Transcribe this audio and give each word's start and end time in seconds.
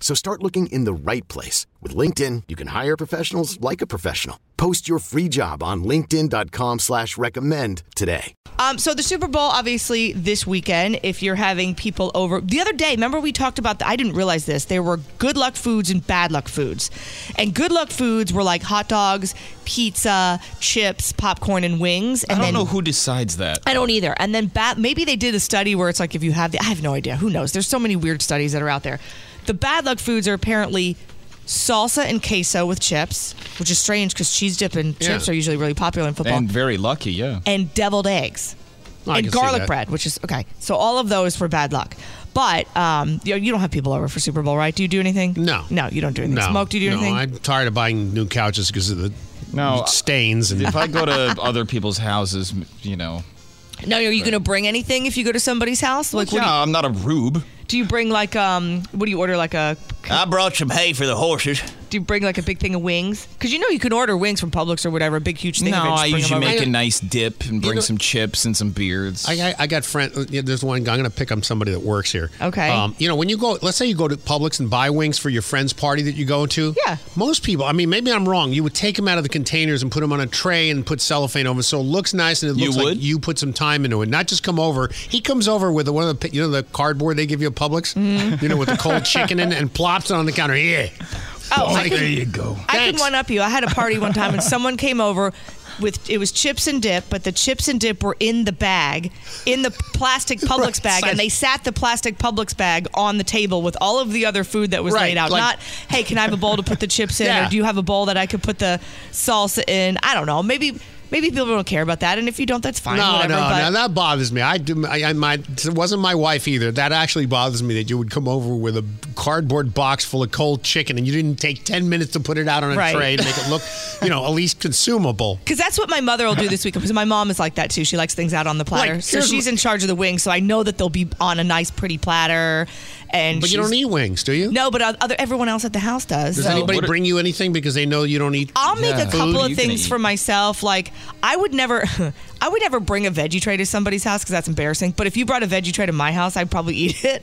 So 0.00 0.14
start 0.14 0.42
looking 0.42 0.68
in 0.68 0.84
the 0.84 0.94
right 0.94 1.26
place. 1.28 1.66
With 1.82 1.94
LinkedIn, 1.94 2.44
you 2.48 2.56
can 2.56 2.68
hire 2.68 2.96
professionals 2.96 3.60
like 3.60 3.82
a 3.82 3.86
professional. 3.86 4.40
Post 4.56 4.88
your 4.88 4.98
free 4.98 5.28
job 5.28 5.62
on 5.62 5.84
linkedin.com 5.84 6.78
slash 6.78 7.18
recommend 7.18 7.82
today. 7.94 8.34
Um, 8.60 8.76
so 8.76 8.92
the 8.92 9.04
Super 9.04 9.28
Bowl, 9.28 9.42
obviously, 9.42 10.12
this 10.12 10.44
weekend, 10.44 10.98
if 11.04 11.22
you're 11.22 11.36
having 11.36 11.76
people 11.76 12.10
over. 12.12 12.40
The 12.40 12.60
other 12.60 12.72
day, 12.72 12.90
remember 12.90 13.20
we 13.20 13.30
talked 13.30 13.60
about, 13.60 13.78
the, 13.78 13.86
I 13.86 13.94
didn't 13.94 14.14
realize 14.14 14.46
this, 14.46 14.64
there 14.64 14.82
were 14.82 14.96
good 15.18 15.36
luck 15.36 15.54
foods 15.54 15.90
and 15.90 16.04
bad 16.04 16.32
luck 16.32 16.48
foods. 16.48 16.90
And 17.36 17.54
good 17.54 17.70
luck 17.70 17.90
foods 17.90 18.32
were 18.32 18.42
like 18.42 18.62
hot 18.62 18.88
dogs, 18.88 19.36
pizza, 19.64 20.40
chips, 20.58 21.12
popcorn, 21.12 21.62
and 21.62 21.78
wings. 21.78 22.24
And 22.24 22.32
I 22.32 22.34
don't 22.36 22.44
then, 22.46 22.54
know 22.54 22.64
who 22.64 22.82
decides 22.82 23.36
that. 23.36 23.60
I 23.64 23.74
don't 23.74 23.90
either. 23.90 24.12
And 24.18 24.34
then 24.34 24.46
bad, 24.46 24.76
maybe 24.76 25.04
they 25.04 25.16
did 25.16 25.36
a 25.36 25.40
study 25.40 25.76
where 25.76 25.88
it's 25.88 26.00
like 26.00 26.16
if 26.16 26.24
you 26.24 26.32
have 26.32 26.50
the, 26.50 26.58
I 26.58 26.64
have 26.64 26.82
no 26.82 26.94
idea. 26.94 27.14
Who 27.14 27.30
knows? 27.30 27.52
There's 27.52 27.68
so 27.68 27.78
many 27.78 27.94
weird 27.94 28.22
studies 28.22 28.52
that 28.54 28.62
are 28.62 28.68
out 28.68 28.82
there. 28.82 28.98
The 29.48 29.54
bad 29.54 29.86
luck 29.86 29.98
foods 29.98 30.28
are 30.28 30.34
apparently 30.34 30.94
salsa 31.46 32.04
and 32.04 32.22
queso 32.22 32.66
with 32.66 32.80
chips, 32.80 33.32
which 33.58 33.70
is 33.70 33.78
strange 33.78 34.12
because 34.12 34.30
cheese 34.30 34.58
dip 34.58 34.74
and 34.76 34.94
Yeah. 35.00 35.08
chips 35.08 35.26
are 35.26 35.32
usually 35.32 35.56
really 35.56 35.72
popular 35.72 36.06
in 36.06 36.12
football. 36.12 36.36
And 36.36 36.52
very 36.52 36.76
lucky, 36.76 37.12
yeah. 37.12 37.40
and 37.46 37.72
deviled 37.72 38.06
eggs 38.06 38.54
I 39.06 39.20
and 39.20 39.32
garlic 39.32 39.66
bread, 39.66 39.88
which 39.88 40.04
is 40.04 40.20
okay. 40.22 40.44
So 40.58 40.74
all 40.74 40.98
of 40.98 41.08
those 41.08 41.34
for 41.34 41.48
bad 41.48 41.72
luck. 41.72 41.96
But 42.34 42.76
um, 42.76 43.22
you, 43.24 43.36
you 43.36 43.50
don't 43.50 43.62
have 43.62 43.70
people 43.70 43.94
over 43.94 44.06
for 44.06 44.20
Super 44.20 44.42
Bowl, 44.42 44.54
right? 44.54 44.74
Do 44.74 44.82
you 44.82 44.88
do 44.88 45.00
anything? 45.00 45.32
No. 45.38 45.64
no, 45.70 45.88
you 45.90 46.02
don't 46.02 46.12
do 46.12 46.22
anything. 46.22 46.44
No, 46.44 46.50
Smoke, 46.50 46.68
do 46.68 46.78
you 46.78 46.90
do 46.90 46.96
no, 46.96 47.02
anything? 47.02 47.16
I'm 47.16 47.38
tired 47.38 47.68
of 47.68 47.72
buying 47.74 48.12
new 48.12 48.26
couches 48.26 48.70
because 48.70 48.90
of 48.90 48.98
the 48.98 49.14
No, 49.54 49.84
stains 49.86 50.52
and 50.52 50.60
If 50.60 50.76
I 50.76 50.86
go 50.88 51.06
to 51.06 51.40
other 51.40 51.64
people's 51.64 51.96
houses, 51.96 52.52
you 52.82 52.96
know, 52.96 53.24
no, 53.86 53.96
are 53.96 54.02
you 54.02 54.20
going 54.20 54.32
to 54.32 54.40
bring 54.40 54.66
anything 54.66 55.06
if 55.06 55.16
you 55.16 55.24
go 55.24 55.32
to 55.32 55.40
somebody's 55.40 55.80
house? 55.80 56.12
Like, 56.12 56.30
what 56.32 56.42
yeah, 56.42 56.62
I'm 56.62 56.70
not 56.70 56.84
a 56.84 56.90
rube. 56.90 57.42
Do, 57.68 57.78
you, 57.78 57.84
bring? 57.84 58.10
Like, 58.10 58.34
um, 58.36 58.82
what 58.92 59.04
do 59.06 59.10
you 59.10 59.18
order? 59.20 59.36
Like 59.36 59.54
a 59.54 59.76
I 60.10 60.24
brought 60.24 60.56
some 60.56 60.70
hay 60.70 60.92
for 60.94 61.04
the 61.06 61.14
horses. 61.16 61.60
do 61.90 61.96
you 61.98 62.00
bring 62.00 62.22
like 62.22 62.38
a 62.38 62.42
big 62.42 62.58
thing 62.58 62.74
of 62.74 62.80
wings? 62.80 63.26
Because 63.26 63.52
you 63.52 63.58
know 63.58 63.68
you 63.68 63.78
can 63.78 63.92
order 63.92 64.16
wings 64.16 64.40
from 64.40 64.50
Publix 64.50 64.86
or 64.86 64.90
whatever, 64.90 65.16
a 65.16 65.20
big 65.20 65.36
huge 65.36 65.60
thing. 65.60 65.70
No, 65.72 65.78
of 65.78 65.84
it, 65.84 65.88
just 65.90 66.02
I 66.02 66.10
bring 66.10 66.14
'em 66.14 66.18
usually 66.20 66.36
over. 66.38 66.46
make 66.54 66.60
I- 66.60 66.64
a 66.64 66.68
nice 66.68 67.00
dip 67.00 67.44
and 67.44 67.60
bring 67.60 67.74
know- 67.76 67.80
some 67.82 67.98
chips 67.98 68.44
and 68.46 68.56
some 68.56 68.70
beards. 68.70 69.26
I, 69.28 69.50
I, 69.50 69.54
I 69.60 69.66
got 69.66 69.84
friend. 69.84 70.12
yeah, 70.30 70.40
There's 70.42 70.64
one. 70.64 70.82
Guy 70.84 70.92
I'm 70.94 70.98
going 71.00 71.10
to 71.10 71.16
pick 71.16 71.30
on 71.30 71.42
somebody 71.42 71.72
that 71.72 71.80
works 71.80 72.10
here. 72.10 72.30
Okay. 72.40 72.70
Um, 72.70 72.94
you 72.98 73.06
know, 73.08 73.16
when 73.16 73.28
you 73.28 73.36
go, 73.36 73.58
let's 73.60 73.76
say 73.76 73.84
you 73.86 73.94
go 73.94 74.08
to 74.08 74.16
Publix 74.16 74.60
and 74.60 74.70
buy 74.70 74.88
wings 74.90 75.18
for 75.18 75.28
your 75.28 75.42
friend's 75.42 75.72
party 75.74 76.02
that 76.02 76.14
you 76.14 76.24
go 76.24 76.46
to. 76.46 76.74
Yeah. 76.86 76.96
Most 77.16 77.42
people. 77.42 77.66
I 77.66 77.72
mean, 77.72 77.90
maybe 77.90 78.10
I'm 78.10 78.26
wrong. 78.28 78.52
You 78.52 78.62
would 78.62 78.74
take 78.74 78.96
them 78.96 79.08
out 79.08 79.18
of 79.18 79.24
the 79.24 79.28
containers 79.30 79.82
and 79.82 79.92
put 79.92 80.00
them 80.00 80.12
on 80.12 80.20
a 80.20 80.26
tray 80.26 80.70
and 80.70 80.86
put 80.86 81.00
cellophane 81.02 81.46
over, 81.46 81.62
so 81.62 81.80
it 81.80 81.82
looks 81.82 82.14
nice 82.14 82.42
and 82.42 82.52
it 82.52 82.58
You 82.58 82.70
looks 82.70 82.76
like 82.82 82.96
you 83.02 83.18
put 83.18 83.38
some 83.38 83.52
time 83.52 83.84
into 83.84 84.00
it. 84.02 84.08
Not 84.08 84.26
just 84.26 84.42
come 84.42 84.58
over. 84.58 84.88
He 84.94 85.20
comes 85.20 85.48
over 85.48 85.70
with 85.70 85.84
the, 85.86 85.92
one 85.92 86.08
of 86.08 86.18
the 86.18 86.30
you 86.30 86.40
know 86.40 86.48
the 86.48 86.62
cardboard 86.62 87.16
they 87.18 87.26
give 87.26 87.42
you 87.42 87.48
at 87.48 87.57
Publix. 87.58 87.94
Mm-hmm. 87.94 88.42
You 88.42 88.48
know, 88.48 88.56
with 88.56 88.68
the 88.68 88.76
cold 88.76 89.04
chicken 89.12 89.40
in, 89.40 89.52
it 89.52 89.58
and 89.60 89.72
plops 89.72 90.10
it 90.10 90.14
on 90.14 90.26
the 90.26 90.32
counter. 90.32 90.56
Yeah. 90.56 90.88
Oh, 91.56 91.66
I 91.66 91.88
there 91.88 91.98
can, 91.98 92.12
you 92.12 92.26
go. 92.26 92.56
I 92.68 92.90
can 92.90 92.96
one 92.98 93.14
up 93.14 93.30
you. 93.30 93.40
I 93.40 93.48
had 93.48 93.64
a 93.64 93.68
party 93.68 93.98
one 93.98 94.12
time 94.12 94.34
and 94.34 94.42
someone 94.54 94.76
came 94.76 95.00
over 95.00 95.32
with 95.80 96.10
it 96.10 96.18
was 96.18 96.32
chips 96.32 96.66
and 96.66 96.82
dip, 96.82 97.04
but 97.08 97.22
the 97.24 97.30
chips 97.30 97.68
and 97.68 97.78
dip 97.80 98.02
were 98.02 98.16
in 98.18 98.44
the 98.44 98.50
bag, 98.52 99.12
in 99.46 99.62
the 99.62 99.70
plastic 99.70 100.40
Publix 100.40 100.60
Right. 100.74 100.82
bag, 100.82 101.04
and 101.06 101.16
they 101.18 101.28
sat 101.28 101.62
the 101.62 101.70
plastic 101.72 102.18
Publix 102.18 102.54
bag 102.56 102.88
on 102.94 103.16
the 103.16 103.22
table 103.24 103.62
with 103.62 103.76
all 103.80 104.00
of 104.00 104.10
the 104.12 104.26
other 104.26 104.42
food 104.42 104.72
that 104.72 104.82
was 104.82 104.92
Right, 104.92 105.02
laid 105.10 105.16
out. 105.18 105.30
like- 105.30 105.40
Not, 105.40 105.60
hey, 105.88 106.02
can 106.02 106.18
I 106.18 106.22
have 106.22 106.32
a 106.32 106.36
bowl 106.36 106.56
to 106.56 106.64
put 106.64 106.80
the 106.80 106.88
chips 106.88 107.20
in, 107.20 107.26
Yeah. 107.28 107.46
or 107.46 107.50
do 107.50 107.56
you 107.56 107.62
have 107.64 107.76
a 107.78 107.82
bowl 107.82 108.06
that 108.06 108.16
I 108.16 108.26
could 108.26 108.42
put 108.42 108.58
the 108.58 108.80
salsa 109.12 109.62
in? 109.68 109.98
I 110.02 110.14
don't 110.14 110.26
know. 110.26 110.42
Maybe 110.42 110.78
maybe 111.10 111.30
people 111.30 111.46
don't 111.46 111.66
care 111.66 111.82
about 111.82 112.00
that, 112.00 112.18
and 112.18 112.28
if 112.28 112.38
you 112.38 112.46
don't, 112.46 112.62
that's 112.62 112.80
fine. 112.80 112.96
No, 112.98 113.12
whatever, 113.14 113.28
no, 113.34 113.40
but 113.48 113.58
no, 113.64 113.70
that 113.72 113.94
bothers 113.94 114.32
me. 114.32 114.40
I 114.40 114.58
do. 114.58 114.86
I, 114.86 115.04
I 115.04 115.12
my 115.12 115.34
it 115.34 115.74
wasn't 115.74 116.02
my 116.02 116.14
wife 116.14 116.46
either. 116.48 116.70
That 116.72 116.92
actually 116.92 117.26
bothers 117.26 117.62
me 117.62 117.74
that 117.74 117.90
you 117.90 117.98
would 117.98 118.10
come 118.10 118.28
over 118.28 118.54
with 118.54 118.76
a 118.76 118.84
cardboard 119.14 119.74
box 119.74 120.04
full 120.04 120.22
of 120.22 120.30
cold 120.30 120.62
chicken 120.62 120.96
and 120.96 121.06
you 121.06 121.12
didn't 121.12 121.40
take 121.40 121.64
ten 121.64 121.88
minutes 121.88 122.12
to 122.12 122.20
put 122.20 122.38
it 122.38 122.46
out 122.48 122.62
on 122.62 122.72
a 122.72 122.76
Right. 122.76 122.94
tray 122.94 123.16
to 123.16 123.24
make 123.24 123.36
it 123.36 123.48
look, 123.48 123.62
you 124.02 124.08
know, 124.08 124.24
at 124.24 124.30
least 124.30 124.60
consumable. 124.60 125.36
Because 125.44 125.58
that's 125.58 125.78
what 125.78 125.88
my 125.90 126.00
mother 126.00 126.26
will 126.26 126.34
do 126.36 126.48
this 126.48 126.64
week. 126.64 126.74
Because 126.74 126.92
my 126.92 127.04
mom 127.04 127.30
is 127.30 127.38
like 127.38 127.56
that 127.56 127.70
too. 127.70 127.84
She 127.84 127.96
likes 127.96 128.14
things 128.14 128.32
out 128.32 128.46
on 128.46 128.58
the 128.58 128.64
platter. 128.64 128.94
Like, 128.94 129.02
so 129.02 129.20
she's 129.20 129.46
in 129.46 129.56
charge 129.56 129.82
of 129.82 129.88
the 129.88 129.94
wings. 129.94 130.22
So 130.22 130.30
I 130.30 130.40
know 130.40 130.62
that 130.62 130.78
they'll 130.78 130.88
be 130.88 131.08
on 131.20 131.38
a 131.38 131.44
nice, 131.44 131.70
pretty 131.70 131.98
platter. 131.98 132.66
And 133.10 133.40
But 133.40 133.50
you 133.50 133.56
don't 133.56 133.72
eat 133.72 133.86
wings, 133.86 134.22
do 134.22 134.32
you? 134.32 134.52
No, 134.52 134.70
but 134.70 134.82
other 134.82 135.16
everyone 135.18 135.48
else 135.48 135.64
at 135.64 135.72
the 135.72 135.78
house 135.78 136.04
does. 136.04 136.36
Does 136.36 136.44
so 136.44 136.50
anybody 136.50 136.80
bring 136.80 137.04
you 137.06 137.18
anything 137.18 137.52
because 137.54 137.74
they 137.74 137.86
know 137.86 138.02
you 138.02 138.18
don't 138.18 138.34
eat? 138.34 138.52
I'll 138.54 138.76
make 138.76 138.96
Yeah. 138.96 139.08
a 139.08 139.10
couple 139.10 139.32
Food 139.32 139.52
of 139.52 139.56
things 139.56 139.86
for 139.86 139.98
myself. 139.98 140.62
Like 140.62 140.92
I 141.22 141.34
would 141.36 141.54
never, 141.54 141.84
I 142.42 142.48
would 142.48 142.60
never 142.60 142.80
bring 142.80 143.06
a 143.06 143.10
veggie 143.10 143.40
tray 143.40 143.56
to 143.56 143.64
somebody's 143.64 144.04
house 144.04 144.22
because 144.22 144.32
that's 144.32 144.48
embarrassing. 144.48 144.92
But 144.96 145.06
if 145.06 145.16
you 145.16 145.24
brought 145.24 145.42
a 145.42 145.46
veggie 145.46 145.72
tray 145.72 145.86
to 145.86 145.92
my 145.92 146.12
house, 146.12 146.36
I'd 146.36 146.50
probably 146.50 146.74
eat 146.76 147.04
it. 147.04 147.22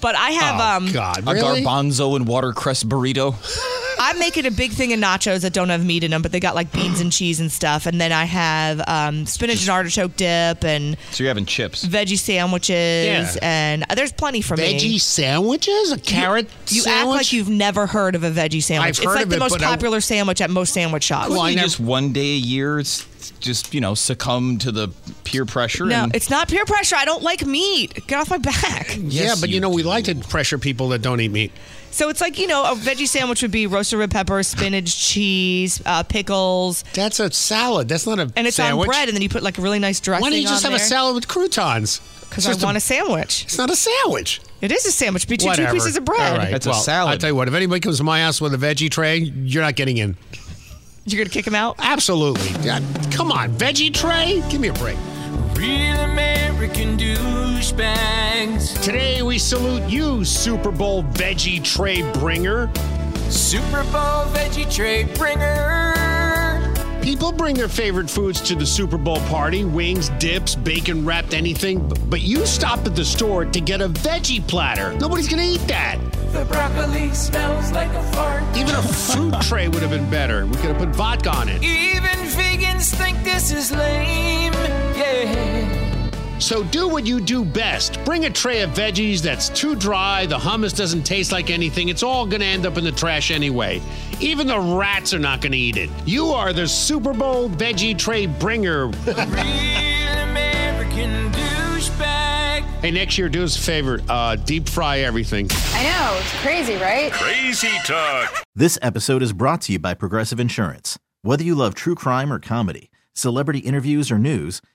But 0.00 0.14
I 0.14 0.30
have, 0.30 0.60
oh 0.60 0.86
um, 0.86 0.92
God, 0.92 1.18
a 1.18 1.22
garbanzo 1.22 2.14
and 2.16 2.28
watercress 2.28 2.84
burrito. 2.84 3.34
I'm 4.06 4.18
making 4.18 4.44
a 4.46 4.50
big 4.50 4.72
thing 4.72 4.92
of 4.92 5.00
nachos 5.00 5.40
that 5.42 5.52
don't 5.54 5.70
have 5.70 5.84
meat 5.84 6.04
in 6.04 6.10
them, 6.10 6.20
but 6.22 6.30
they 6.30 6.40
got 6.40 6.54
like 6.54 6.70
beans 6.72 7.00
and 7.00 7.10
cheese 7.10 7.40
and 7.40 7.50
stuff. 7.50 7.86
And 7.86 8.00
then 8.00 8.12
I 8.12 8.24
have 8.24 8.82
um, 8.86 9.24
spinach 9.26 9.62
and 9.62 9.70
artichoke 9.70 10.14
dip 10.16 10.62
and 10.64 10.96
So 11.10 11.24
you're 11.24 11.30
having 11.30 11.46
chips. 11.46 11.84
veggie 11.86 12.18
sandwiches, 12.18 13.36
Yeah. 13.36 13.38
and 13.42 13.84
there's 13.96 14.12
plenty 14.12 14.40
for 14.42 14.56
me. 14.56 14.74
Veggie 14.78 15.00
sandwiches, 15.00 15.92
a 15.92 15.98
carrot 15.98 16.48
You 16.68 16.80
act 16.82 16.84
sandwich. 16.84 17.16
like 17.16 17.32
you've 17.32 17.48
never 17.48 17.86
heard 17.86 18.14
of 18.14 18.24
a 18.24 18.30
veggie 18.30 18.62
sandwich. 18.62 18.84
I've 18.86 18.88
it's 18.90 18.98
heard 19.04 19.14
like 19.14 19.22
of 19.24 19.30
the 19.30 19.36
it, 19.36 19.40
most 19.40 19.52
but 19.52 19.62
I- 19.62 19.70
popular 19.70 20.00
sandwich 20.00 20.40
at 20.40 20.50
most 20.50 20.74
sandwich 20.74 21.04
shops. 21.04 21.28
Couldn't 21.28 21.42
I 21.44 21.50
you 21.50 21.56
never- 21.56 21.66
just 21.66 21.80
one 21.80 22.12
day 22.12 22.32
a 22.34 22.38
year, 22.38 22.80
s- 22.80 23.06
just 23.40 23.72
you 23.72 23.80
know, 23.80 23.94
succumb 23.94 24.58
to 24.58 24.70
the 24.70 24.88
peer 25.24 25.46
pressure? 25.46 25.86
no, 25.86 26.04
and 26.04 26.14
it's 26.14 26.28
not 26.28 26.48
peer 26.48 26.64
pressure. 26.66 26.96
I 26.96 27.04
don't 27.06 27.22
like 27.22 27.44
meat. 27.46 28.06
Get 28.06 28.20
off 28.20 28.28
my 28.30 28.38
back. 28.38 28.96
yeah, 29.00 29.34
but 29.40 29.48
you 29.48 29.54
you 29.56 29.60
know 29.60 29.70
we 29.70 29.82
like 29.82 30.04
to 30.04 30.14
pressure 30.14 30.58
people 30.58 30.90
that 30.90 31.00
don't 31.00 31.20
eat 31.20 31.30
meat. 31.30 31.52
So 31.94 32.08
it's 32.08 32.20
like 32.20 32.40
you 32.40 32.48
know 32.48 32.64
a 32.64 32.74
veggie 32.74 33.06
sandwich 33.06 33.40
would 33.42 33.52
be 33.52 33.68
roasted 33.68 34.00
red 34.00 34.10
pepper, 34.10 34.42
spinach, 34.42 34.98
cheese, 34.98 35.80
uh, 35.86 36.02
pickles, 36.02 36.82
That's 36.92 37.20
a 37.20 37.30
salad. 37.30 37.88
That's 37.88 38.04
not 38.04 38.18
a 38.18 38.32
and 38.34 38.48
it's 38.48 38.56
sandwich. 38.56 38.88
on 38.88 38.92
bread. 38.92 39.08
And 39.08 39.14
then 39.14 39.22
you 39.22 39.28
put 39.28 39.44
like 39.44 39.58
a 39.58 39.62
really 39.62 39.78
nice 39.78 40.00
dressing. 40.00 40.22
Why 40.22 40.30
don't 40.30 40.40
you 40.40 40.48
just 40.48 40.64
on 40.64 40.72
have 40.72 40.80
a 40.80 40.84
salad 40.84 41.14
with 41.14 41.28
croutons? 41.28 42.00
Because 42.20 42.38
It's 42.38 42.48
I 42.48 42.52
just 42.54 42.64
want 42.64 42.76
a 42.76 42.80
sandwich. 42.80 43.44
It's 43.44 43.58
not 43.58 43.70
a 43.70 43.76
sandwich. 43.76 44.40
It 44.60 44.72
is 44.72 44.84
a 44.86 44.90
sandwich. 44.90 45.28
Between 45.28 45.50
Whatever. 45.50 45.68
two 45.68 45.74
pieces 45.74 45.96
of 45.96 46.04
bread. 46.04 46.32
All 46.32 46.38
right. 46.38 46.50
That's 46.50 46.66
a 46.66 46.74
salad. 46.74 47.12
I'll 47.12 47.18
tell 47.18 47.30
you 47.30 47.36
what. 47.36 47.46
If 47.46 47.54
anybody 47.54 47.78
comes 47.78 47.98
to 47.98 48.04
my 48.04 48.22
house 48.22 48.40
with 48.40 48.54
a 48.54 48.56
veggie 48.56 48.90
tray, 48.90 49.18
you're 49.18 49.62
not 49.62 49.76
getting 49.76 49.98
in. 49.98 50.16
You're 51.04 51.22
gonna 51.22 51.30
kick 51.30 51.46
him 51.46 51.54
out. 51.54 51.76
Absolutely. 51.78 52.48
Yeah, 52.66 52.80
come 53.12 53.30
on, 53.30 53.50
veggie 53.52 53.94
tray. 53.94 54.42
Give 54.50 54.60
me 54.60 54.68
a 54.68 54.72
break. 54.72 54.96
Douchebags. 56.74 58.74
Today 58.82 59.22
we 59.22 59.38
salute 59.38 59.88
you, 59.88 60.24
Super 60.24 60.72
Bowl 60.72 61.04
veggie 61.04 61.62
tray 61.62 62.02
bringer. 62.14 62.68
Super 63.30 63.84
Bowl 63.84 64.24
veggie 64.34 64.68
tray 64.74 65.04
bringer. 65.14 65.94
People 67.00 67.30
bring 67.30 67.54
their 67.54 67.68
favorite 67.68 68.10
foods 68.10 68.40
to 68.40 68.56
the 68.56 68.66
Super 68.66 68.98
Bowl 68.98 69.18
party 69.28 69.64
wings, 69.64 70.08
dips, 70.18 70.56
bacon 70.56 71.04
wrapped 71.04 71.32
anything. 71.32 71.86
But 72.08 72.22
you 72.22 72.44
stop 72.44 72.84
at 72.86 72.96
the 72.96 73.04
store 73.04 73.44
to 73.44 73.60
get 73.60 73.80
a 73.80 73.88
veggie 73.88 74.44
platter. 74.46 74.94
Nobody's 74.98 75.28
going 75.28 75.42
to 75.42 75.48
eat 75.48 75.66
that. 75.68 75.98
The 76.32 76.44
broccoli 76.46 77.14
smells 77.14 77.70
like 77.70 77.90
a 77.90 78.02
fart. 78.14 78.42
Even 78.56 78.74
a 78.74 78.82
fruit 78.82 79.40
tray 79.42 79.68
would 79.68 79.82
have 79.82 79.90
been 79.90 80.10
better. 80.10 80.44
We 80.46 80.56
could 80.56 80.74
have 80.76 80.78
put 80.78 80.88
vodka 80.88 81.30
on 81.30 81.48
it. 81.48 81.62
Even 81.62 82.18
vegans 82.30 82.92
think 82.94 83.22
this 83.22 83.52
is 83.52 83.70
lame. 83.70 84.52
Yeah. 86.44 86.54
So 86.54 86.54
So 86.54 86.62
do 86.62 86.86
what 86.86 87.04
you 87.04 87.20
do 87.20 87.44
best. 87.44 87.98
Bring 88.04 88.26
a 88.26 88.30
tray 88.30 88.60
of 88.62 88.70
veggies 88.70 89.20
that's 89.20 89.48
too 89.48 89.74
dry, 89.74 90.24
the 90.24 90.38
hummus 90.38 90.76
doesn't 90.76 91.02
taste 91.02 91.32
like 91.32 91.50
anything, 91.50 91.88
it's 91.88 92.04
all 92.04 92.26
gonna 92.26 92.44
end 92.44 92.64
up 92.64 92.78
in 92.78 92.84
the 92.84 92.92
trash 92.92 93.32
anyway. 93.32 93.82
Even 94.20 94.46
the 94.46 94.60
rats 94.60 95.12
are 95.12 95.18
not 95.18 95.40
gonna 95.40 95.56
eat 95.56 95.76
it. 95.76 95.90
You 96.06 96.26
are 96.28 96.52
the 96.52 96.68
Super 96.68 97.12
Bowl 97.12 97.50
veggie 97.50 97.98
tray 97.98 98.26
bringer. 98.26 98.86
Real 99.06 100.18
American 100.22 101.32
douchebag. 101.32 102.62
hey, 102.82 102.90
next 102.92 103.18
year, 103.18 103.28
do 103.28 103.42
us 103.42 103.56
a 103.56 103.60
favor 103.60 104.00
uh, 104.08 104.36
deep 104.36 104.68
fry 104.68 105.00
everything. 105.00 105.48
I 105.72 105.82
know, 105.82 106.16
it's 106.20 106.32
crazy, 106.40 106.76
right? 106.76 107.12
Crazy 107.12 107.76
talk. 107.84 108.44
this 108.54 108.78
episode 108.80 109.24
is 109.24 109.32
brought 109.32 109.62
to 109.62 109.72
you 109.72 109.80
by 109.80 109.94
Progressive 109.94 110.38
Insurance. 110.38 111.00
Whether 111.22 111.42
you 111.42 111.56
love 111.56 111.74
true 111.74 111.96
crime 111.96 112.32
or 112.32 112.38
comedy, 112.38 112.92
celebrity 113.12 113.58
interviews 113.58 114.12
or 114.12 114.18
news, 114.20 114.62